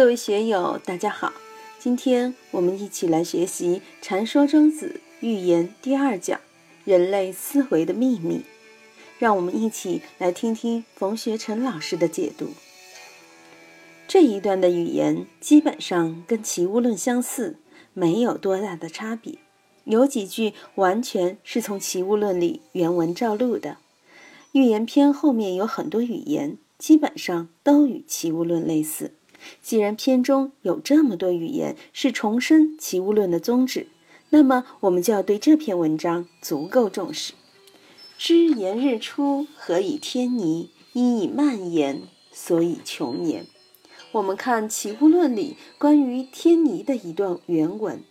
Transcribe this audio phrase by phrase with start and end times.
[0.00, 1.30] 各位学友，大家好！
[1.78, 6.40] 今天我们一起来学习《禅说庄子寓言》第二讲
[6.86, 8.40] “人类思维的秘密”。
[9.20, 12.52] 让我们一起来听听冯学成老师的解读。
[14.08, 17.58] 这一段的语言基本上跟《齐物论》相似，
[17.92, 19.34] 没有多大的差别。
[19.84, 23.76] 有几句完全是从《齐物论》里原文照录的。
[24.52, 29.12] 寓言篇后面有很多语言，基本上都与《齐物论》类似。
[29.62, 33.88] 既然篇中有这么多语言是重申《齐物论》的宗旨，
[34.30, 37.34] 那么我们就要对这篇文章足够重视。
[38.18, 40.70] 知言日出，何以天倪？
[40.92, 43.46] 因以慢言，所以穷年。
[44.12, 48.02] 我们看《齐物论》里关于天倪的一段原文：“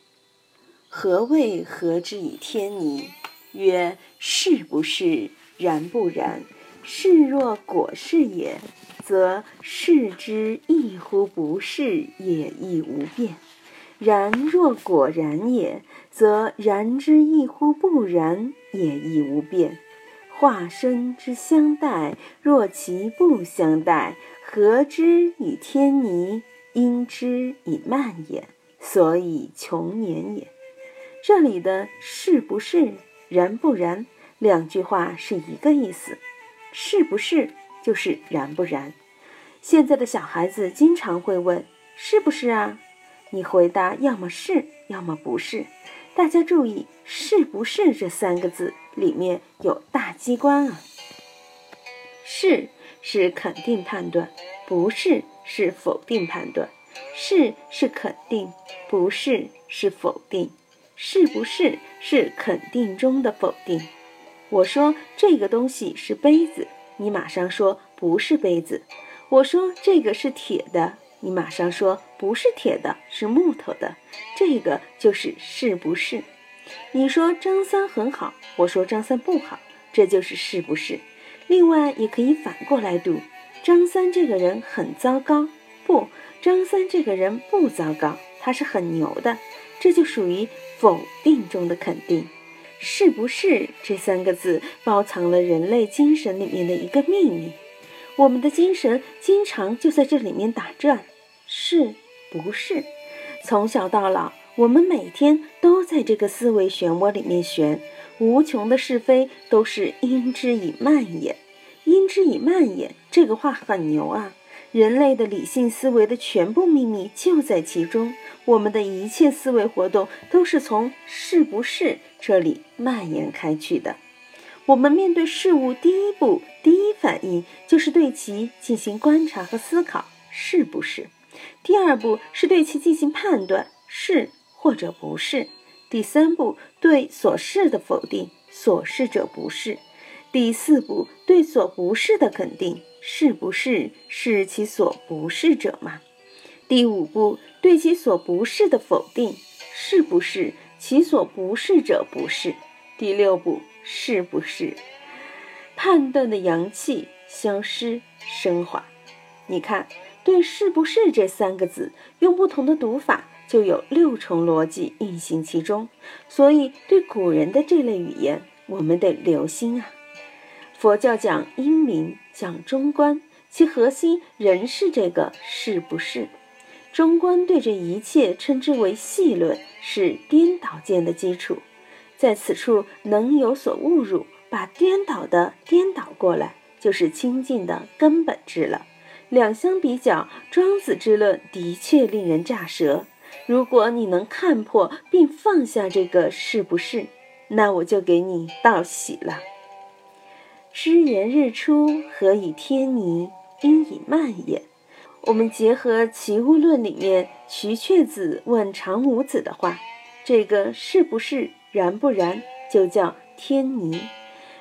[0.87, 3.09] 何谓何之以天倪？
[3.51, 6.43] 曰：是不是，然不然。
[6.83, 8.59] 是若果是也。”
[9.09, 13.33] 则视之亦乎不是也，亦无变；
[13.97, 19.79] 然若果然也，则然之亦乎不然也，亦无变。
[20.37, 26.43] 化身之相待，若其不相待，何之以天倪？
[26.73, 28.47] 因之以慢也，
[28.79, 30.47] 所以穷年也。
[31.23, 32.93] 这里的是不是，
[33.27, 34.05] 然不然，
[34.37, 36.19] 两句话是一个意思。
[36.71, 37.49] 是不是？
[37.83, 38.93] 就是然不然？
[39.61, 41.65] 现在的小孩子经常会问
[41.97, 42.79] ：“是不是啊？”
[43.31, 45.65] 你回答要么是，要么不是。
[46.15, 50.81] 大家注意，“是不是”这三个字里面有大机关啊！
[52.25, 52.69] 是
[53.01, 54.31] 是肯定判断，
[54.67, 56.69] 不是是否定判断。
[57.15, 58.51] 是是肯定，
[58.89, 60.49] 不是是否定。
[60.95, 63.81] 是不是是肯定中的否定？
[64.49, 66.67] 我说这个东西是杯子。
[66.99, 68.83] 你马上说不是杯子，
[69.29, 73.95] 我说这个是铁的，你马上说不是铁的，是木头的，
[74.37, 76.21] 这个就是是不是？
[76.91, 79.57] 你说张三很好，我说张三不好，
[79.93, 80.99] 这就是是不是？
[81.47, 83.21] 另外也可以反过来读，
[83.63, 85.47] 张三这个人很糟糕，
[85.85, 86.09] 不，
[86.41, 89.37] 张三这个人不糟糕，他是很牛的，
[89.79, 90.47] 这就属于
[90.77, 92.27] 否定中的肯定。
[92.79, 97.51] 是不是这三个字包藏了人类精神里面的一个秘密？
[98.15, 101.03] 我们的精神经常就在这里面打转，
[101.45, 101.93] 是
[102.31, 102.83] 不是？
[103.45, 107.81] 从小到老，我们每天都在这个思维漩涡里面旋，
[108.17, 111.35] 无穷的是非都是因之以慢也，
[111.85, 112.91] 因之以慢也。
[113.09, 114.33] 这个话很牛啊！
[114.71, 118.13] 人类的理性思维的全部秘密就在其中。
[118.45, 123.95] 我们的一切思维活动都是从“是不是”这里蔓延开去的。
[124.67, 131.07] 我们面对事物，第一步、第一反应就是对其进行观察和思考，是不是？
[131.63, 135.47] 第二步是对其进行判断，是或者不是。
[135.89, 139.79] 第三步对所是的否定，所是者不是。
[140.31, 146.01] 第四步对所不是的肯定，是不是是其所不是者吗？
[146.67, 147.39] 第五步。
[147.61, 149.35] 对其所不是的否定，
[149.75, 152.55] 是不是其所不是者不是？
[152.97, 154.77] 第六步是不是
[155.75, 158.85] 判断的阳气消失升华？
[159.47, 159.89] 你看，
[160.23, 165.89] 对“是不是”这三个字，用不同的读法，就有六重逻辑运行其中。
[166.29, 169.91] 所以，对古人的这类语言，我们得留心啊。
[170.79, 176.29] 佛教讲因明，讲中观，其核心仍是这个“是不是”。
[176.93, 181.57] 中观对这一切称之为细论，是颠倒见的基础。
[182.15, 188.85] 在此处能有所误入，把颠倒的颠倒过来，就是清净的根本之了。
[189.27, 193.05] 两相比较，庄子之论的确令人咋舌。
[193.47, 197.07] 如果你能看破并放下这个是不是，
[197.49, 199.39] 那我就给你道喜了。
[200.81, 203.29] 知言日出，何以天倪？
[203.61, 204.61] 因以慢也。
[205.23, 209.77] 我们结合《齐物论》里面瞿阙子问长五子的话，
[210.23, 212.41] 这个是不是然不然，
[212.71, 213.99] 就叫天倪。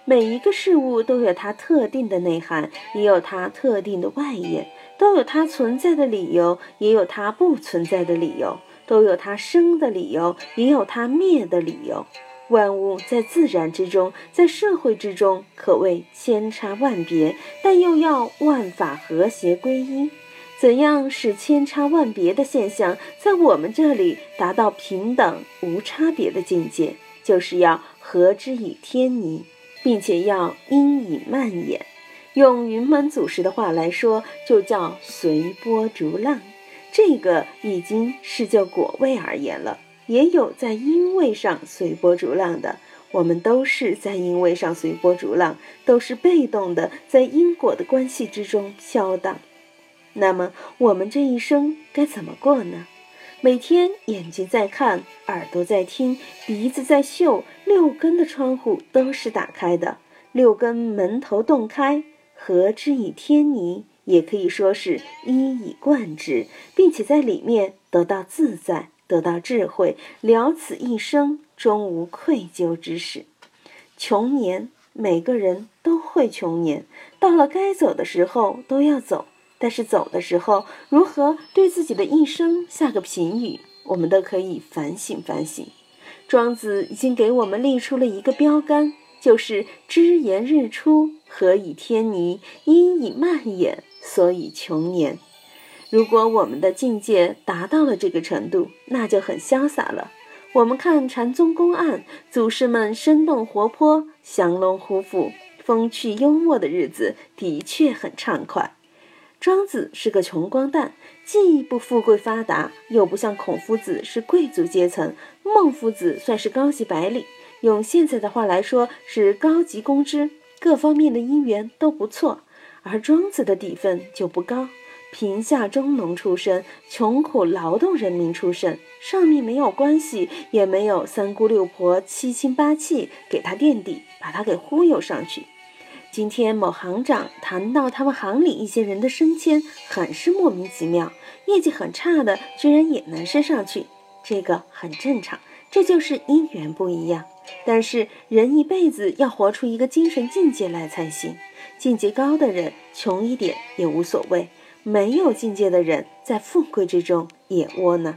[0.05, 4.67] 每一个事物都有它特定的内涵，也有它特定的外延，
[4.99, 12.05] 都有它存在的理由，也有它不存在的理由；都有它生的理由，也有它灭的理由。
[12.49, 20.11] 万物在自然之中，在社会之中，可谓千差万别，但又要万法和谐归一。
[20.61, 26.97] 怎样使千差万别的现象在我们这里达到平等无差别的境界？
[27.23, 29.44] 就是要和之以天倪，
[29.83, 31.85] 并且要因以蔓延。
[32.35, 36.41] 用云门祖师的话来说，就叫随波逐浪。
[36.91, 39.79] 这个已经是就果位而言了。
[40.08, 42.78] 也有在因位上随波逐浪的，
[43.12, 49.38] 我们都是在因位上随波逐浪，都是被动的，在因果的关系之中飘荡。
[50.14, 52.87] 那么我们这一生该怎么过呢？
[53.40, 59.99] 每天眼睛在看，耳朵在听，鼻子在嗅，六根的窗户都是打开的，
[60.32, 62.02] 六根门头洞开，
[62.34, 73.25] 合之以天尼，也可以说是一以贯之，并且在里面得到自在，得到智慧，了此一生终无愧疚之事。
[73.96, 76.84] 穷年，每个人都会穷年，
[77.19, 79.25] 到了该走的时候都要走。
[79.60, 85.66] 但是走的时候，如何对自己的一生下个评语，我们都可以反省反省。
[86.28, 92.40] 庄子已经给我们立出了一个标杆，就是“知言日出，何以天泥？
[92.66, 95.19] 因以慢也，所以穷年。”
[95.90, 100.11] 如果我们的境界达到了这个程度，那就很潇洒了。
[100.52, 105.32] 我们看禅宗公案，祖师们生动活泼、降龙虎虎、
[105.64, 108.75] 风趣幽默的日子，的确很畅快。
[109.40, 110.93] 庄子是个穷光蛋，
[111.25, 117.25] 既不富贵发达，又不像孔夫子是贵族阶层，孟夫子算是高级白领，
[117.61, 120.29] 用现在的话来说是高级公知，
[120.61, 122.43] 各方面的姻缘都不错。
[122.82, 124.69] 而庄子的底分就不高，
[125.12, 135.44] 贫下中农出身，穷苦劳动人民出身，上面没有关系，也没有三姑六婆、七亲八戚给他垫底，把他给忽悠上去。
[136.10, 141.12] 今天某行长谈到他们行里一些人的升迁，很是莫名其妙，
[141.46, 143.84] 业绩很差的居然也能升上去，
[144.25, 145.38] 这个很正常，
[145.70, 147.25] 这就是因缘不一样。
[147.64, 151.37] 但是人一辈子要活出一个精神境界来才行，
[151.78, 154.49] 境界高的人穷一点也无所谓，
[154.88, 158.17] 没有境界的人在富贵之中也窝囊。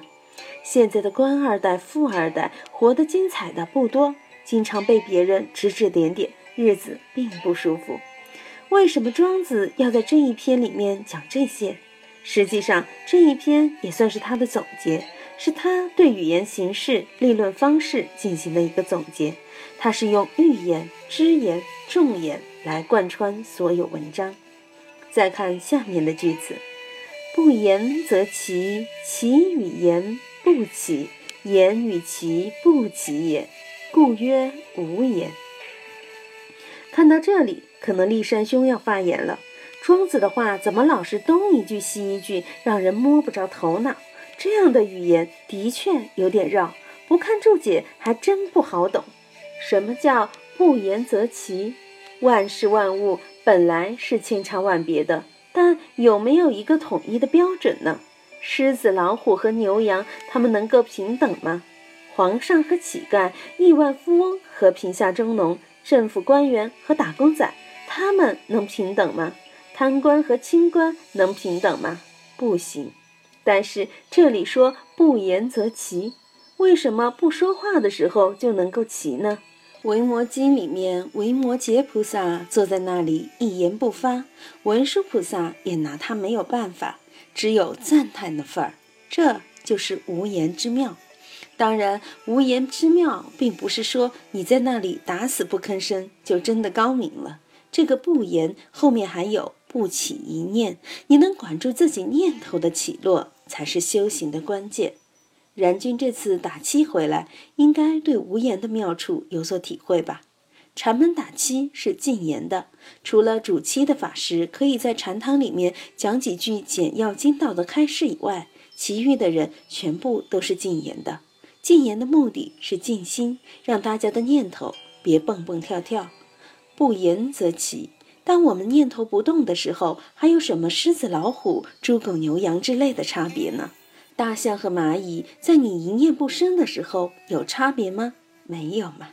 [0.64, 4.16] 现在的官二代、富二代活得精彩的不多，
[4.46, 6.30] 经常被别人指指点点。
[6.56, 8.00] 日子并不舒服，
[8.70, 11.76] 为什么庄子要在这一篇里面讲这些？
[12.24, 15.06] 实际上，这一篇也算是他的总结，
[15.38, 19.34] 是他对语言形式、立论方式进行的一个总结。
[19.78, 24.36] 他是用寓言、知言、重言来贯穿所有文章。
[25.12, 26.56] 再看下面的句子：
[27.36, 31.10] 不言则齐，齐与言不齐，
[31.44, 33.50] 言与齐不齐也，
[33.92, 35.32] 故曰无言。
[36.92, 39.40] 看到这里，可能立山兄要发言了。
[39.84, 43.96] 庄子的话怎么老是东一句西一句，让人摸不着头脑？
[44.38, 46.74] 这样的语言的确有点绕，
[47.08, 49.04] 不看注解还真不好懂。
[49.68, 51.76] 什么叫不言则齐？
[52.22, 58.00] 万事万物本来是千差万别的，但有没有一个统一的标准呢？
[58.40, 61.64] 狮子、老虎和牛羊，他们能够平等吗？
[62.16, 65.58] 皇上和乞丐，亿万富翁和贫下中农？
[65.84, 67.52] 政府官员和打工仔，
[67.88, 69.34] 他们能平等吗？
[69.74, 72.00] 贪官和清官能平等吗？
[72.38, 72.92] 不行。
[73.44, 76.14] 但是这里说不言则齐，
[76.58, 79.40] 为什么不说话的时候就能够齐呢？
[79.84, 84.26] 《维摩经》里面，维摩诘菩萨坐在那里一言不发，
[84.62, 87.00] 文殊菩萨也拿他没有办法，
[87.34, 88.76] 只有赞叹的份儿。
[89.10, 90.98] 这就是无言之妙。
[91.58, 97.40] 当然，无言之妙，并不是说你在那里打死不吭声就真的高明了。
[97.72, 100.78] 这个不言后面还有不起一念，
[101.08, 104.94] 你能管住自己念头的起落，才是修行的关键。
[105.62, 110.22] 然君这次打七回来，应该对无言的妙处有所体会吧？
[110.76, 112.66] 禅门打七是禁言的，
[113.04, 121.20] 除了主七的法师可以在禅堂里面讲几句简要精到的开示以外，其余的人全部都是禁言的。
[121.62, 126.10] 禁言的目的是静心，让大家的念头别蹦蹦跳跳。
[126.76, 127.92] 不言则起。
[128.24, 133.72] 当我们念头不动的时候，还有什么狮子、老虎、猪狗、牛羊之类的差别呢？
[134.22, 138.14] 大象和蚂蚁在你一念不生的时候有差别吗？
[138.46, 139.10] 没有嘛。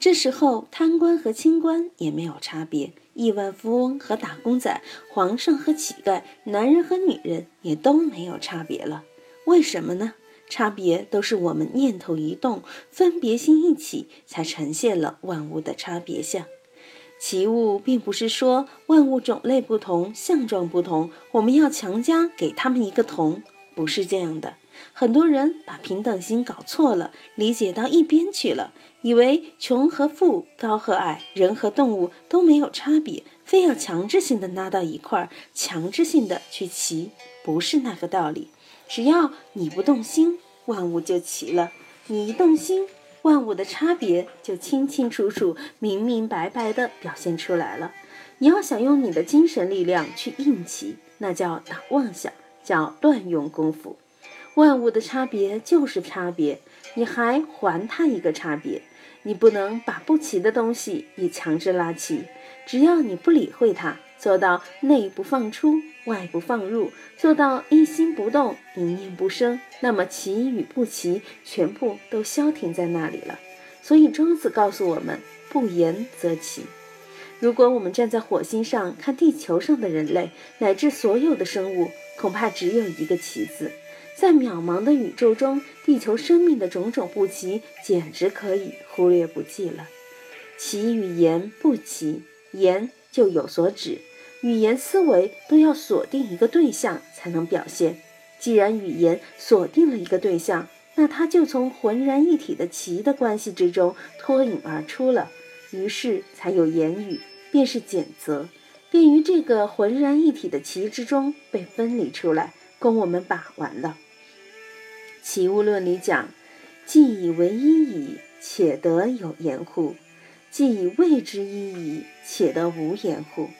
[0.00, 9.04] 这时候贪官和清官也没有差别，亿万富翁和打工仔，皇上和乞丐，男人和女人也都没有差别了。
[9.46, 10.14] 为什么呢？
[10.50, 16.44] 差别都是我们念头一动，分别心一起，才呈现了万物的差别相。
[17.20, 23.44] 其物并不是说万物种类不同，相状不同，我们要强加给他们一个同，
[23.78, 24.54] 不是这样的。
[24.92, 37.10] 很多人把平等心搞错了，理解到一边去了，以为穷和富、高和矮、人和动物都没有差别，非要强制性的拉到一块儿，强制性的去齐，
[37.44, 38.48] 不是那个道理。
[38.88, 41.70] 只要你不动心，万物就齐了；
[42.08, 42.88] 你一动心，
[43.22, 47.92] 万物的差别就清清楚楚、明明白白的表现出来了。
[48.38, 52.32] 你要想用你的精神力量去应齐，那叫打妄想，
[52.68, 53.96] 叫乱用功夫。
[54.56, 56.60] 万物的差别就是差别，
[56.96, 58.82] 你还还它一个差别。
[59.22, 62.24] 你不能把不齐的东西也强制拉齐。
[62.66, 73.38] 只要你不理会它，做到内不放出，外不放入，做到一心不动，一念不生，那么齐与不齐全部都消停在那里了。
[73.80, 76.66] 所以庄子告诉我们：不言则齐。
[77.40, 83.72] 如果我们站在火星上看地球上的人类，乃至所有的生物，恐怕只有一个“奇”字。
[84.16, 89.88] 在渺茫的宇宙中，地球生命的种种不齐，简直可以忽略不计了。
[90.58, 93.98] 其与言不齐，言就有所指，
[94.40, 98.00] 语言思维都要锁定一个对象才能表现。
[98.40, 105.30] 既然语言锁定了一个对象，那它就从浑然一体的齐的关系之中脱颖而出了。
[105.70, 107.20] 于是才有言语，
[107.52, 108.48] 便是简则，
[108.90, 113.98] 便于这个浑然一体的棋之中被分离出来，供我们把玩了。
[115.22, 116.28] 齐物论里讲
[116.86, 119.94] ：“既以为一矣，且得有言乎？
[120.50, 123.50] 既以谓之一矣，且得无言乎？”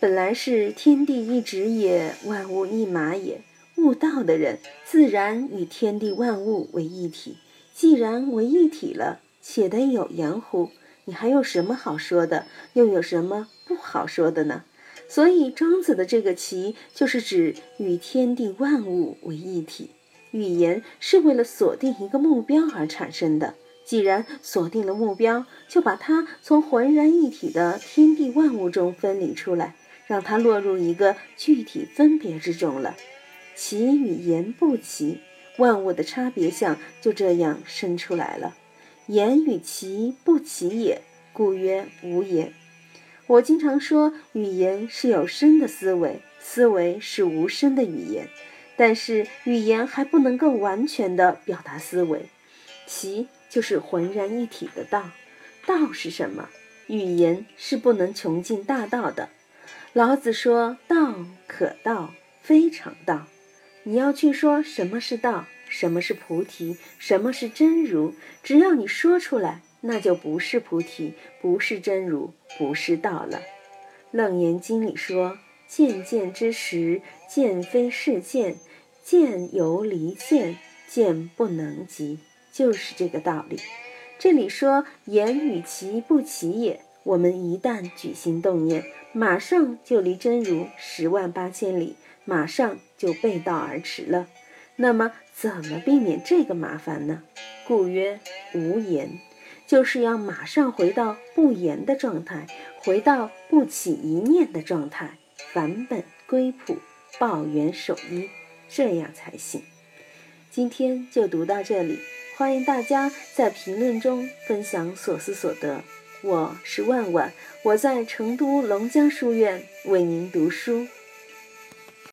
[0.00, 3.40] 本来是天地一直也，万物一马也。
[3.76, 7.38] 悟道的人，自然与天地万物为一体。
[7.74, 10.70] 既然为一体了，且得有言乎？
[11.08, 12.44] 你还有什么好说的？
[12.74, 14.64] 又有什么不好说的呢？
[15.08, 19.92] 所以庄子的这个“齐”，就是指与天地万物为一体。
[20.32, 23.54] 语言是为了锁定一个目标而产生的。
[23.86, 32.94] 既然锁定了目标，就把它从浑然一体的天地万物中分离出来，让它落入一个具体分别之中了。
[33.56, 35.20] 齐与言不齐，
[35.56, 38.54] 万物的差别相就这样生出来了。
[39.08, 41.00] 言与其不齐也，
[41.32, 42.52] 故曰无言。
[43.26, 48.28] 我经常说，语言是有声的思维，思维是无声的语言。
[48.76, 52.26] 但是语言还不能够完全的表达思维。
[52.86, 55.10] 其就是浑然一体的道。
[55.66, 56.48] 道是什么？
[56.86, 59.30] 语言是不能穷尽大道的。
[59.94, 62.12] 老子说：“道可道，
[62.42, 63.26] 非常道。”
[63.84, 65.46] 你要去说什么是道？
[65.68, 66.76] 什么是菩提？
[66.98, 68.14] 什么是真如？
[68.42, 73.38] 只要你说出来，那就不是菩提，不是真如，不是道了。
[74.10, 78.54] 《楞严经》里说：“见见之时，见非是见；
[79.04, 80.56] 见犹离见，
[80.88, 82.18] 见不能及。”
[82.50, 83.60] 就是这个道理。
[84.18, 91.94] 这里说“言与其不齐也”，我们一旦举心动念，马上就离真如十万八千里，
[92.24, 94.26] 马上就背道而驰了。
[94.76, 97.22] 那么，怎么避免这个麻烦呢？
[97.64, 98.18] 故曰
[98.54, 99.20] 无言，
[99.68, 105.16] 就是要马上回到不言的状态，回到不起一念的状态，
[105.52, 106.78] 返本归朴，
[107.20, 108.28] 抱元守一，
[108.68, 109.62] 这样才行。
[110.50, 112.00] 今天就读到这里，
[112.36, 115.84] 欢迎大家在评论中分享所思所得。
[116.22, 120.88] 我是万万，我在成都龙江书院为您读书。